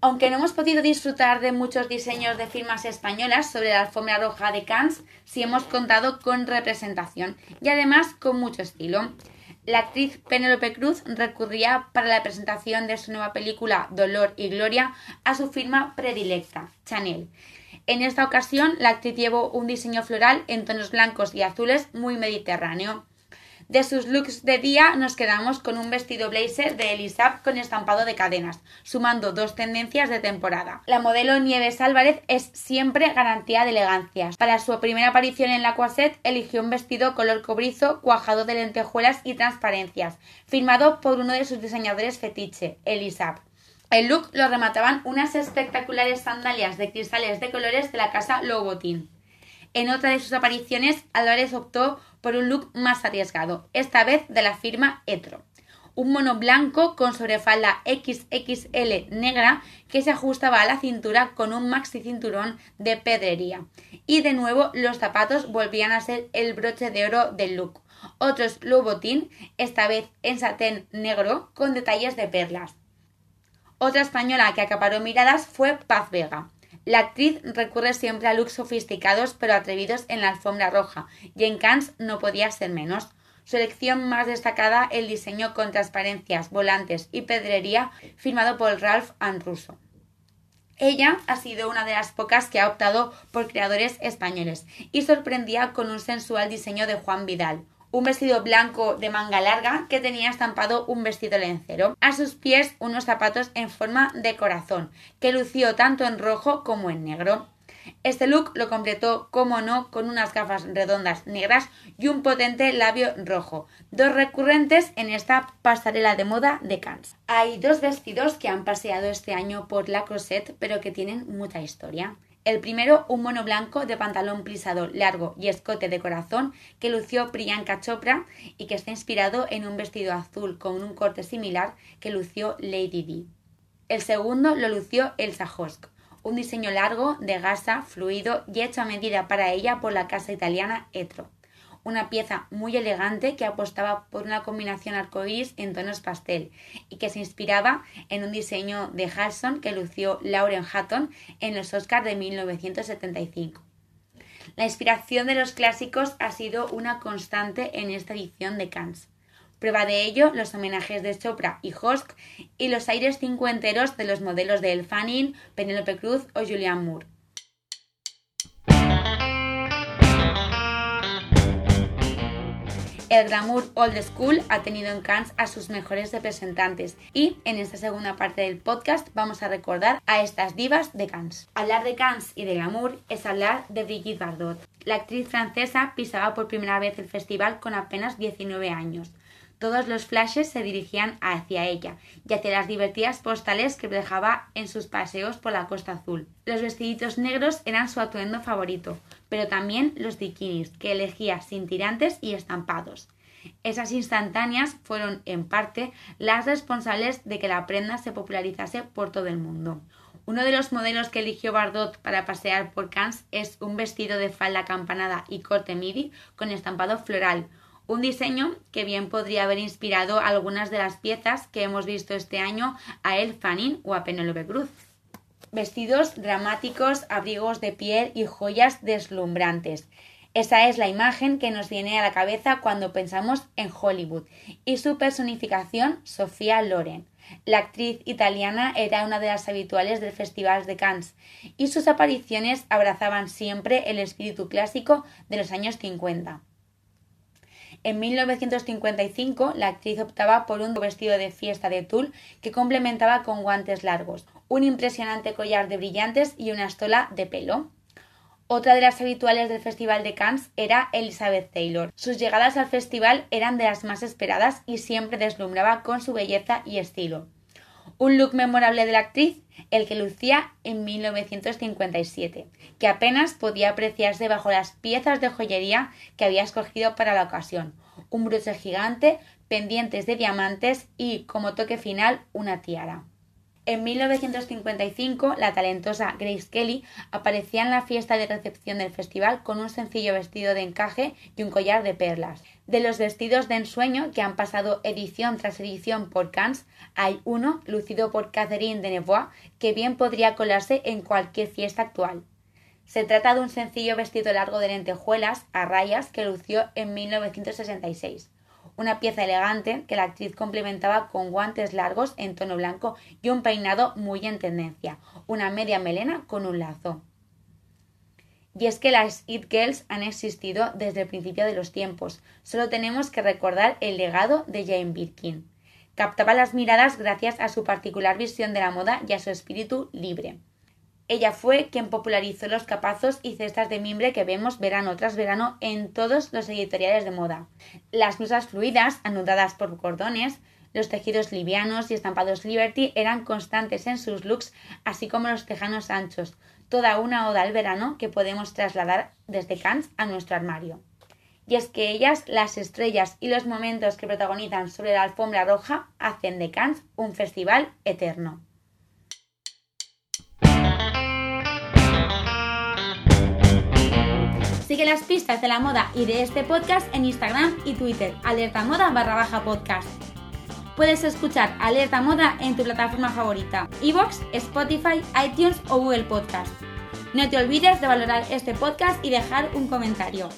Aunque 0.00 0.30
no 0.30 0.36
hemos 0.36 0.52
podido 0.52 0.80
disfrutar 0.80 1.40
de 1.40 1.50
muchos 1.50 1.88
diseños 1.88 2.38
de 2.38 2.46
firmas 2.46 2.84
españolas 2.84 3.50
sobre 3.50 3.70
la 3.70 3.80
alfombra 3.80 4.18
roja 4.18 4.52
de 4.52 4.64
Cannes, 4.64 5.02
sí 5.24 5.42
hemos 5.42 5.64
contado 5.64 6.20
con 6.20 6.46
representación 6.46 7.36
y 7.60 7.68
además 7.68 8.14
con 8.20 8.38
mucho 8.38 8.62
estilo. 8.62 9.12
La 9.68 9.80
actriz 9.80 10.18
Penélope 10.26 10.72
Cruz 10.72 11.02
recurría 11.04 11.88
para 11.92 12.08
la 12.08 12.22
presentación 12.22 12.86
de 12.86 12.96
su 12.96 13.12
nueva 13.12 13.34
película 13.34 13.88
Dolor 13.90 14.32
y 14.34 14.48
Gloria 14.48 14.94
a 15.24 15.34
su 15.34 15.52
firma 15.52 15.92
predilecta, 15.94 16.70
Chanel. 16.86 17.28
En 17.86 18.00
esta 18.00 18.24
ocasión, 18.24 18.76
la 18.78 18.88
actriz 18.88 19.14
llevó 19.14 19.50
un 19.50 19.66
diseño 19.66 20.02
floral 20.02 20.42
en 20.46 20.64
tonos 20.64 20.90
blancos 20.90 21.34
y 21.34 21.42
azules 21.42 21.92
muy 21.92 22.16
mediterráneo. 22.16 23.04
De 23.68 23.84
sus 23.84 24.06
looks 24.06 24.46
de 24.46 24.56
día 24.56 24.96
nos 24.96 25.14
quedamos 25.14 25.58
con 25.58 25.76
un 25.76 25.90
vestido 25.90 26.30
blazer 26.30 26.78
de 26.78 26.94
Elisab 26.94 27.42
con 27.42 27.58
estampado 27.58 28.06
de 28.06 28.14
cadenas, 28.14 28.60
sumando 28.82 29.32
dos 29.34 29.54
tendencias 29.56 30.08
de 30.08 30.20
temporada. 30.20 30.80
La 30.86 31.00
modelo 31.00 31.38
Nieves 31.38 31.82
Álvarez 31.82 32.22
es 32.28 32.48
siempre 32.54 33.12
garantía 33.12 33.64
de 33.64 33.70
elegancia. 33.70 34.30
Para 34.38 34.58
su 34.58 34.80
primera 34.80 35.08
aparición 35.08 35.50
en 35.50 35.60
la 35.60 35.74
Croisette 35.74 36.18
eligió 36.24 36.62
un 36.62 36.70
vestido 36.70 37.14
color 37.14 37.42
cobrizo 37.42 38.00
cuajado 38.00 38.46
de 38.46 38.54
lentejuelas 38.54 39.20
y 39.22 39.34
transparencias, 39.34 40.16
firmado 40.46 41.02
por 41.02 41.18
uno 41.20 41.34
de 41.34 41.44
sus 41.44 41.60
diseñadores 41.60 42.18
fetiche, 42.18 42.78
Elisab. 42.86 43.42
El 43.90 44.08
look 44.08 44.30
lo 44.32 44.48
remataban 44.48 45.02
unas 45.04 45.34
espectaculares 45.34 46.22
sandalias 46.22 46.78
de 46.78 46.90
cristales 46.90 47.38
de 47.38 47.50
colores 47.50 47.92
de 47.92 47.98
la 47.98 48.12
casa 48.12 48.40
Louboutin. 48.40 49.10
En 49.74 49.90
otra 49.90 50.10
de 50.10 50.18
sus 50.18 50.32
apariciones, 50.32 51.04
Álvarez 51.12 51.52
optó 51.52 52.00
por 52.20 52.36
un 52.36 52.48
look 52.48 52.70
más 52.74 53.04
arriesgado, 53.04 53.68
esta 53.72 54.04
vez 54.04 54.24
de 54.28 54.42
la 54.42 54.56
firma 54.56 55.02
Etro. 55.06 55.44
Un 55.94 56.12
mono 56.12 56.36
blanco 56.36 56.94
con 56.94 57.12
sobrefalda 57.12 57.82
XXL 57.84 59.10
negra 59.10 59.62
que 59.88 60.00
se 60.00 60.12
ajustaba 60.12 60.62
a 60.62 60.66
la 60.66 60.78
cintura 60.78 61.32
con 61.34 61.52
un 61.52 61.68
maxi 61.68 62.00
cinturón 62.00 62.58
de 62.78 62.96
pedrería. 62.96 63.66
Y 64.06 64.22
de 64.22 64.32
nuevo 64.32 64.70
los 64.74 64.98
zapatos 64.98 65.50
volvían 65.50 65.90
a 65.90 66.00
ser 66.00 66.28
el 66.32 66.54
broche 66.54 66.92
de 66.92 67.04
oro 67.04 67.32
del 67.32 67.56
look. 67.56 67.82
Otros 68.18 68.62
Louboutin, 68.62 69.28
esta 69.56 69.88
vez 69.88 70.08
en 70.22 70.38
satén 70.38 70.86
negro 70.92 71.50
con 71.54 71.74
detalles 71.74 72.14
de 72.14 72.28
perlas. 72.28 72.76
Otra 73.78 74.02
española 74.02 74.52
que 74.54 74.60
acaparó 74.60 75.00
miradas 75.00 75.46
fue 75.46 75.78
Paz 75.78 76.10
Vega. 76.10 76.48
La 76.84 77.00
actriz 77.00 77.40
recurre 77.42 77.94
siempre 77.94 78.28
a 78.28 78.34
looks 78.34 78.52
sofisticados 78.52 79.34
pero 79.34 79.54
atrevidos 79.54 80.04
en 80.08 80.20
la 80.20 80.30
alfombra 80.30 80.70
roja, 80.70 81.06
y 81.36 81.44
en 81.44 81.58
Cannes 81.58 81.92
no 81.98 82.18
podía 82.18 82.50
ser 82.50 82.70
menos. 82.70 83.08
Su 83.44 83.56
elección 83.56 84.08
más 84.08 84.26
destacada 84.26 84.88
el 84.90 85.08
diseño 85.08 85.54
con 85.54 85.70
transparencias, 85.70 86.50
volantes 86.50 87.08
y 87.12 87.22
pedrería 87.22 87.90
firmado 88.16 88.58
por 88.58 88.80
Ralph 88.80 89.12
Russo. 89.44 89.78
Ella 90.76 91.18
ha 91.26 91.36
sido 91.36 91.68
una 91.68 91.84
de 91.84 91.92
las 91.92 92.12
pocas 92.12 92.48
que 92.48 92.60
ha 92.60 92.68
optado 92.68 93.12
por 93.32 93.48
creadores 93.48 93.98
españoles 94.00 94.66
y 94.92 95.02
sorprendía 95.02 95.72
con 95.72 95.90
un 95.90 95.98
sensual 95.98 96.48
diseño 96.48 96.86
de 96.86 96.94
Juan 96.94 97.26
Vidal, 97.26 97.64
un 97.90 98.04
vestido 98.04 98.42
blanco 98.42 98.96
de 98.96 99.10
manga 99.10 99.40
larga 99.40 99.86
que 99.88 100.00
tenía 100.00 100.30
estampado 100.30 100.84
un 100.86 101.02
vestido 101.02 101.38
lencero. 101.38 101.96
A 102.00 102.12
sus 102.12 102.34
pies 102.34 102.74
unos 102.78 103.04
zapatos 103.04 103.50
en 103.54 103.70
forma 103.70 104.12
de 104.14 104.36
corazón, 104.36 104.90
que 105.20 105.32
lució 105.32 105.74
tanto 105.74 106.04
en 106.04 106.18
rojo 106.18 106.64
como 106.64 106.90
en 106.90 107.04
negro. 107.04 107.48
Este 108.02 108.26
look 108.26 108.52
lo 108.54 108.68
completó, 108.68 109.28
como 109.30 109.60
no, 109.60 109.90
con 109.90 110.08
unas 110.08 110.34
gafas 110.34 110.64
redondas 110.64 111.26
negras 111.26 111.68
y 111.98 112.08
un 112.08 112.22
potente 112.22 112.72
labio 112.72 113.14
rojo, 113.16 113.66
dos 113.90 114.12
recurrentes 114.12 114.92
en 114.96 115.10
esta 115.10 115.54
pasarela 115.62 116.16
de 116.16 116.24
moda 116.24 116.60
de 116.62 116.80
Cannes. 116.80 117.16
Hay 117.26 117.58
dos 117.58 117.80
vestidos 117.80 118.34
que 118.34 118.48
han 118.48 118.64
paseado 118.64 119.06
este 119.06 119.32
año 119.32 119.68
por 119.68 119.88
la 119.88 120.04
Crosette, 120.04 120.54
pero 120.58 120.80
que 120.80 120.90
tienen 120.90 121.26
mucha 121.38 121.60
historia. 121.60 122.16
El 122.48 122.60
primero, 122.60 123.04
un 123.08 123.20
mono 123.20 123.44
blanco 123.44 123.84
de 123.84 123.98
pantalón 123.98 124.42
plisado 124.42 124.86
largo 124.86 125.34
y 125.38 125.48
escote 125.48 125.90
de 125.90 126.00
corazón 126.00 126.54
que 126.78 126.88
lució 126.88 127.30
Priyanka 127.30 127.82
Chopra 127.82 128.24
y 128.56 128.66
que 128.66 128.74
está 128.74 128.90
inspirado 128.90 129.46
en 129.50 129.66
un 129.66 129.76
vestido 129.76 130.14
azul 130.14 130.56
con 130.56 130.82
un 130.82 130.94
corte 130.94 131.24
similar 131.24 131.74
que 132.00 132.08
lució 132.08 132.56
Lady 132.58 133.02
Di. 133.02 133.26
El 133.90 134.00
segundo 134.00 134.54
lo 134.54 134.70
lució 134.70 135.12
Elsa 135.18 135.44
Hosk, 135.44 135.88
un 136.22 136.36
diseño 136.36 136.70
largo, 136.70 137.18
de 137.20 137.38
gasa, 137.38 137.82
fluido 137.82 138.44
y 138.50 138.62
hecho 138.62 138.80
a 138.80 138.86
medida 138.86 139.28
para 139.28 139.52
ella 139.52 139.82
por 139.82 139.92
la 139.92 140.08
casa 140.08 140.32
italiana 140.32 140.88
Etro 140.94 141.28
una 141.84 142.10
pieza 142.10 142.46
muy 142.50 142.76
elegante 142.76 143.36
que 143.36 143.44
apostaba 143.44 144.06
por 144.10 144.24
una 144.24 144.42
combinación 144.42 144.94
arcoíris 144.94 145.54
en 145.56 145.72
tonos 145.72 146.00
pastel 146.00 146.50
y 146.88 146.96
que 146.96 147.08
se 147.08 147.18
inspiraba 147.18 147.84
en 148.08 148.24
un 148.24 148.32
diseño 148.32 148.88
de 148.88 149.06
Hudson 149.06 149.60
que 149.60 149.72
lució 149.72 150.18
Lauren 150.22 150.64
Hutton 150.64 151.10
en 151.40 151.54
los 151.54 151.72
Oscars 151.74 152.04
de 152.04 152.16
1975. 152.16 153.62
La 154.56 154.64
inspiración 154.64 155.26
de 155.26 155.34
los 155.34 155.52
clásicos 155.52 156.16
ha 156.18 156.32
sido 156.32 156.68
una 156.68 157.00
constante 157.00 157.80
en 157.80 157.90
esta 157.90 158.14
edición 158.14 158.58
de 158.58 158.70
Cannes. 158.70 159.08
Prueba 159.58 159.86
de 159.86 160.04
ello 160.04 160.32
los 160.34 160.54
homenajes 160.54 161.02
de 161.02 161.18
Chopra 161.18 161.58
y 161.62 161.72
Hosk 161.72 162.14
y 162.58 162.68
los 162.68 162.88
aires 162.88 163.18
cincuenteros 163.18 163.96
de 163.96 164.04
los 164.04 164.20
modelos 164.20 164.60
de 164.60 164.72
El 164.72 164.84
Fanning, 164.84 165.34
Penélope 165.54 165.96
Cruz 165.96 166.26
o 166.34 166.40
Julianne 166.40 166.84
Moore. 166.84 167.06
El 173.10 173.26
glamour 173.26 173.64
old 173.72 173.96
school 174.02 174.42
ha 174.50 174.60
tenido 174.60 174.92
en 174.92 175.00
Cannes 175.00 175.32
a 175.38 175.46
sus 175.46 175.70
mejores 175.70 176.12
representantes 176.12 176.98
y 177.14 177.38
en 177.46 177.56
esta 177.56 177.78
segunda 177.78 178.16
parte 178.16 178.42
del 178.42 178.58
podcast 178.58 179.08
vamos 179.14 179.42
a 179.42 179.48
recordar 179.48 180.02
a 180.04 180.20
estas 180.20 180.56
divas 180.56 180.92
de 180.92 181.06
Cannes. 181.06 181.48
Hablar 181.54 181.84
de 181.84 181.94
Cannes 181.94 182.32
y 182.34 182.44
de 182.44 182.56
glamour 182.56 183.00
es 183.08 183.24
hablar 183.24 183.64
de 183.70 183.84
Brigitte 183.84 184.18
Bardot. 184.18 184.58
La 184.84 184.96
actriz 184.96 185.26
francesa 185.26 185.94
pisaba 185.96 186.34
por 186.34 186.48
primera 186.48 186.78
vez 186.78 186.98
el 186.98 187.08
festival 187.08 187.60
con 187.60 187.72
apenas 187.72 188.18
19 188.18 188.68
años. 188.68 189.10
Todos 189.58 189.88
los 189.88 190.04
flashes 190.04 190.50
se 190.50 190.62
dirigían 190.62 191.16
hacia 191.20 191.66
ella 191.66 191.96
y 192.28 192.34
hacia 192.34 192.52
las 192.52 192.68
divertidas 192.68 193.20
postales 193.20 193.76
que 193.76 193.88
dejaba 193.88 194.50
en 194.54 194.68
sus 194.68 194.86
paseos 194.86 195.38
por 195.38 195.52
la 195.52 195.66
Costa 195.66 195.92
Azul. 195.92 196.28
Los 196.44 196.62
vestiditos 196.62 197.16
negros 197.16 197.62
eran 197.64 197.88
su 197.88 198.00
atuendo 198.00 198.40
favorito, 198.40 198.98
pero 199.28 199.48
también 199.48 199.94
los 199.96 200.18
bikinis, 200.18 200.70
que 200.70 200.92
elegía 200.92 201.40
sin 201.40 201.66
tirantes 201.66 202.18
y 202.20 202.34
estampados. 202.34 203.08
Esas 203.62 203.92
instantáneas 203.92 204.76
fueron, 204.82 205.22
en 205.24 205.48
parte, 205.48 205.92
las 206.18 206.46
responsables 206.46 207.24
de 207.24 207.38
que 207.38 207.48
la 207.48 207.66
prenda 207.66 207.98
se 207.98 208.12
popularizase 208.12 208.82
por 208.82 209.10
todo 209.10 209.26
el 209.26 209.38
mundo. 209.38 209.80
Uno 210.26 210.44
de 210.44 210.52
los 210.52 210.72
modelos 210.72 211.08
que 211.08 211.20
eligió 211.20 211.52
Bardot 211.52 211.96
para 211.98 212.26
pasear 212.26 212.72
por 212.72 212.90
Cannes 212.90 213.24
es 213.30 213.56
un 213.60 213.76
vestido 213.76 214.18
de 214.18 214.28
falda 214.28 214.64
campanada 214.64 215.24
y 215.28 215.40
corte 215.40 215.74
midi 215.74 216.12
con 216.36 216.50
estampado 216.50 216.98
floral, 216.98 217.48
un 217.86 218.02
diseño 218.02 218.54
que 218.70 218.84
bien 218.84 219.08
podría 219.08 219.44
haber 219.44 219.58
inspirado 219.58 220.20
algunas 220.20 220.70
de 220.70 220.78
las 220.78 220.96
piezas 220.96 221.46
que 221.46 221.62
hemos 221.62 221.86
visto 221.86 222.12
este 222.12 222.38
año 222.38 222.76
a 223.02 223.16
El 223.16 223.32
Fanning 223.32 223.80
o 223.82 223.94
a 223.94 224.04
Penélope 224.04 224.44
Cruz. 224.46 224.68
Vestidos 225.50 226.20
dramáticos, 226.20 227.06
abrigos 227.08 227.62
de 227.62 227.72
piel 227.72 228.12
y 228.14 228.26
joyas 228.26 228.82
deslumbrantes. 228.84 229.88
Esa 230.34 230.68
es 230.68 230.76
la 230.76 230.88
imagen 230.88 231.38
que 231.38 231.50
nos 231.50 231.70
viene 231.70 231.98
a 231.98 232.02
la 232.02 232.12
cabeza 232.12 232.60
cuando 232.60 232.92
pensamos 232.92 233.44
en 233.56 233.70
Hollywood 233.72 234.24
y 234.66 234.76
su 234.76 234.98
personificación, 234.98 236.00
Sofía 236.04 236.60
Loren. 236.60 237.06
La 237.46 237.58
actriz 237.58 238.00
italiana 238.04 238.74
era 238.76 239.06
una 239.06 239.20
de 239.20 239.28
las 239.28 239.48
habituales 239.48 240.02
del 240.02 240.12
Festival 240.12 240.66
de 240.66 240.76
Cannes 240.76 241.14
y 241.56 241.68
sus 241.68 241.88
apariciones 241.88 242.66
abrazaban 242.68 243.30
siempre 243.30 243.90
el 243.90 243.98
espíritu 243.98 244.50
clásico 244.50 245.06
de 245.30 245.38
los 245.38 245.50
años 245.50 245.78
50. 245.78 246.42
En 247.84 248.00
1955, 248.00 249.54
la 249.56 249.68
actriz 249.68 249.98
optaba 250.00 250.44
por 250.46 250.60
un 250.60 250.74
vestido 250.74 251.16
de 251.16 251.30
fiesta 251.30 251.70
de 251.70 251.82
tul 251.82 252.12
que 252.42 252.52
complementaba 252.52 253.22
con 253.22 253.42
guantes 253.42 253.82
largos, 253.84 254.26
un 254.48 254.64
impresionante 254.64 255.34
collar 255.34 255.68
de 255.68 255.76
brillantes 255.76 256.34
y 256.36 256.50
una 256.50 256.64
estola 256.64 257.08
de 257.14 257.26
pelo. 257.26 257.70
Otra 258.46 258.74
de 258.74 258.80
las 258.80 259.00
habituales 259.00 259.50
del 259.50 259.60
Festival 259.60 260.02
de 260.02 260.14
Cannes 260.14 260.48
era 260.56 260.88
Elizabeth 260.92 261.50
Taylor. 261.52 261.92
Sus 261.94 262.16
llegadas 262.16 262.56
al 262.56 262.66
festival 262.66 263.26
eran 263.30 263.58
de 263.58 263.64
las 263.64 263.84
más 263.84 264.02
esperadas 264.02 264.62
y 264.64 264.78
siempre 264.78 265.18
deslumbraba 265.18 265.82
con 265.82 266.00
su 266.00 266.14
belleza 266.14 266.62
y 266.64 266.78
estilo. 266.78 267.26
Un 267.98 268.16
look 268.16 268.32
memorable 268.32 268.86
de 268.86 268.92
la 268.92 269.00
actriz, 269.00 269.42
el 269.70 269.86
que 269.86 269.96
lucía 269.96 270.52
en 270.64 270.84
1957, 270.84 272.46
que 272.78 272.88
apenas 272.88 273.34
podía 273.34 273.70
apreciarse 273.70 274.28
bajo 274.28 274.50
las 274.50 274.72
piezas 274.72 275.20
de 275.20 275.28
joyería 275.28 275.92
que 276.16 276.24
había 276.24 276.42
escogido 276.42 276.94
para 276.94 277.12
la 277.12 277.24
ocasión. 277.24 277.74
Un 278.08 278.24
broche 278.24 278.54
gigante, 278.54 279.18
pendientes 279.48 280.06
de 280.06 280.16
diamantes 280.16 280.88
y, 280.96 281.24
como 281.24 281.54
toque 281.54 281.76
final, 281.76 282.20
una 282.32 282.62
tiara. 282.62 283.04
En 283.68 283.84
1955, 283.84 285.34
la 285.36 285.52
talentosa 285.52 286.16
Grace 286.18 286.48
Kelly 286.50 286.84
aparecía 287.10 287.60
en 287.60 287.70
la 287.70 287.82
fiesta 287.82 288.16
de 288.16 288.26
recepción 288.26 288.78
del 288.78 288.90
festival 288.90 289.42
con 289.42 289.60
un 289.60 289.68
sencillo 289.68 290.14
vestido 290.14 290.54
de 290.54 290.62
encaje 290.62 291.14
y 291.36 291.42
un 291.42 291.50
collar 291.50 291.82
de 291.82 291.92
perlas. 291.92 292.42
De 292.66 292.80
los 292.80 292.96
vestidos 292.96 293.46
de 293.46 293.56
ensueño 293.56 294.10
que 294.12 294.22
han 294.22 294.36
pasado 294.36 294.80
edición 294.84 295.36
tras 295.36 295.60
edición 295.60 296.08
por 296.08 296.30
Cannes, 296.30 296.64
hay 296.94 297.20
uno, 297.24 297.60
lucido 297.66 298.10
por 298.10 298.32
Catherine 298.32 298.80
Deneuve, 298.80 299.26
que 299.58 299.74
bien 299.74 299.98
podría 299.98 300.34
colarse 300.34 300.80
en 300.86 301.02
cualquier 301.02 301.48
fiesta 301.48 301.82
actual. 301.82 302.22
Se 302.86 303.04
trata 303.04 303.34
de 303.34 303.42
un 303.42 303.50
sencillo 303.50 303.96
vestido 303.96 304.32
largo 304.32 304.60
de 304.60 304.68
lentejuelas 304.68 305.44
a 305.52 305.66
rayas 305.66 306.10
que 306.10 306.24
lució 306.24 306.70
en 306.74 306.94
1966 306.94 308.30
una 308.78 309.00
pieza 309.00 309.24
elegante 309.24 309.84
que 309.86 309.96
la 309.96 310.04
actriz 310.04 310.34
complementaba 310.34 311.10
con 311.10 311.30
guantes 311.30 311.74
largos 311.74 312.14
en 312.16 312.34
tono 312.34 312.56
blanco 312.56 312.96
y 313.20 313.28
un 313.28 313.42
peinado 313.42 313.92
muy 313.96 314.24
en 314.24 314.38
tendencia, 314.38 314.98
una 315.26 315.50
media 315.50 315.78
melena 315.78 316.24
con 316.26 316.46
un 316.46 316.60
lazo. 316.60 317.02
Y 318.58 318.66
es 318.66 318.78
que 318.78 318.90
las 318.90 319.24
It 319.26 319.50
Girls 319.50 319.84
han 319.88 320.02
existido 320.02 320.72
desde 320.74 321.02
el 321.02 321.08
principio 321.08 321.44
de 321.44 321.54
los 321.54 321.72
tiempos, 321.72 322.22
solo 322.42 322.68
tenemos 322.68 323.10
que 323.10 323.20
recordar 323.20 323.76
el 323.80 323.96
legado 323.96 324.44
de 324.46 324.64
Jane 324.64 324.92
Birkin. 324.92 325.48
Captaba 325.96 326.32
las 326.32 326.54
miradas 326.54 326.98
gracias 326.98 327.40
a 327.40 327.48
su 327.48 327.64
particular 327.64 328.16
visión 328.16 328.54
de 328.54 328.60
la 328.60 328.70
moda 328.70 329.02
y 329.08 329.12
a 329.12 329.18
su 329.18 329.30
espíritu 329.30 329.90
libre. 329.92 330.38
Ella 331.08 331.32
fue 331.32 331.70
quien 331.70 331.88
popularizó 331.88 332.48
los 332.48 332.64
capazos 332.64 333.18
y 333.22 333.36
cestas 333.36 333.70
de 333.70 333.80
mimbre 333.80 334.12
que 334.12 334.24
vemos 334.24 334.58
verano 334.58 334.94
tras 334.96 335.16
verano 335.16 335.56
en 335.60 335.90
todos 335.90 336.34
los 336.34 336.50
editoriales 336.50 337.04
de 337.04 337.10
moda. 337.10 337.48
Las 337.90 338.18
blusas 338.18 338.48
fluidas, 338.48 339.00
anudadas 339.04 339.54
por 339.54 339.78
cordones, 339.78 340.38
los 340.74 340.90
tejidos 340.90 341.32
livianos 341.32 341.90
y 341.90 341.94
estampados 341.94 342.44
Liberty 342.44 342.92
eran 342.94 343.24
constantes 343.24 343.86
en 343.86 343.96
sus 343.96 344.26
looks, 344.26 344.52
así 344.84 345.08
como 345.08 345.28
los 345.28 345.46
tejanos 345.46 345.90
anchos, 345.90 346.36
toda 346.68 346.98
una 346.98 347.30
oda 347.30 347.40
al 347.40 347.52
verano 347.52 347.96
que 347.96 348.10
podemos 348.10 348.52
trasladar 348.52 349.12
desde 349.26 349.58
Cannes 349.58 349.88
a 349.96 350.04
nuestro 350.04 350.36
armario. 350.36 350.82
Y 351.46 351.56
es 351.56 351.68
que 351.68 351.88
ellas, 351.88 352.24
las 352.26 352.58
estrellas 352.58 353.16
y 353.18 353.28
los 353.28 353.46
momentos 353.46 353.96
que 353.96 354.06
protagonizan 354.06 354.68
sobre 354.68 354.92
la 354.92 355.04
alfombra 355.04 355.46
roja, 355.46 355.88
hacen 355.98 356.38
de 356.38 356.50
Cannes 356.50 356.82
un 356.96 357.14
festival 357.14 357.72
eterno. 357.86 358.42
Las 364.84 365.02
pistas 365.02 365.42
de 365.42 365.48
la 365.48 365.58
moda 365.58 365.90
y 365.94 366.06
de 366.06 366.22
este 366.22 366.44
podcast 366.44 366.86
en 366.94 367.04
Instagram 367.04 367.54
y 367.64 367.74
Twitter, 367.74 368.14
alerta 368.24 368.64
moda 368.64 368.88
barra 368.90 369.16
baja 369.16 369.42
podcast. 369.42 369.86
Puedes 370.76 371.04
escuchar 371.04 371.54
Alerta 371.60 372.00
Moda 372.00 372.36
en 372.40 372.56
tu 372.56 372.62
plataforma 372.62 373.10
favorita, 373.10 373.68
Evox, 373.82 374.20
Spotify, 374.32 375.02
iTunes 375.26 375.60
o 375.68 375.78
Google 375.78 376.04
Podcast. 376.04 376.52
No 377.12 377.28
te 377.28 377.36
olvides 377.36 377.80
de 377.80 377.86
valorar 377.86 378.24
este 378.30 378.54
podcast 378.54 379.04
y 379.04 379.10
dejar 379.10 379.50
un 379.54 379.66
comentario. 379.68 380.28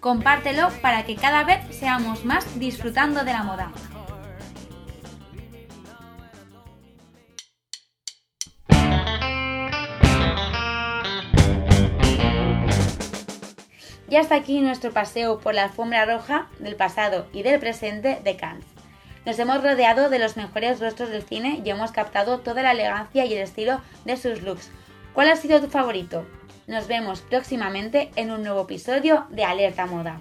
Compártelo 0.00 0.68
para 0.80 1.04
que 1.04 1.16
cada 1.16 1.42
vez 1.42 1.58
seamos 1.74 2.24
más 2.24 2.60
disfrutando 2.60 3.24
de 3.24 3.32
la 3.32 3.42
moda. 3.42 3.72
Y 14.10 14.16
hasta 14.16 14.36
aquí 14.36 14.60
nuestro 14.60 14.90
paseo 14.92 15.38
por 15.38 15.54
la 15.54 15.64
alfombra 15.64 16.06
roja 16.06 16.46
del 16.58 16.76
pasado 16.76 17.26
y 17.32 17.42
del 17.42 17.60
presente 17.60 18.20
de 18.24 18.36
Cannes. 18.36 18.64
Nos 19.26 19.38
hemos 19.38 19.62
rodeado 19.62 20.08
de 20.08 20.18
los 20.18 20.36
mejores 20.38 20.80
rostros 20.80 21.10
del 21.10 21.22
cine 21.22 21.60
y 21.62 21.68
hemos 21.68 21.92
captado 21.92 22.38
toda 22.38 22.62
la 22.62 22.72
elegancia 22.72 23.26
y 23.26 23.34
el 23.34 23.42
estilo 23.42 23.82
de 24.06 24.16
sus 24.16 24.42
looks. 24.42 24.70
¿Cuál 25.12 25.30
ha 25.30 25.36
sido 25.36 25.60
tu 25.60 25.68
favorito? 25.68 26.24
Nos 26.66 26.86
vemos 26.86 27.20
próximamente 27.20 28.10
en 28.16 28.30
un 28.30 28.42
nuevo 28.42 28.62
episodio 28.62 29.26
de 29.30 29.44
Alerta 29.44 29.84
Moda. 29.84 30.20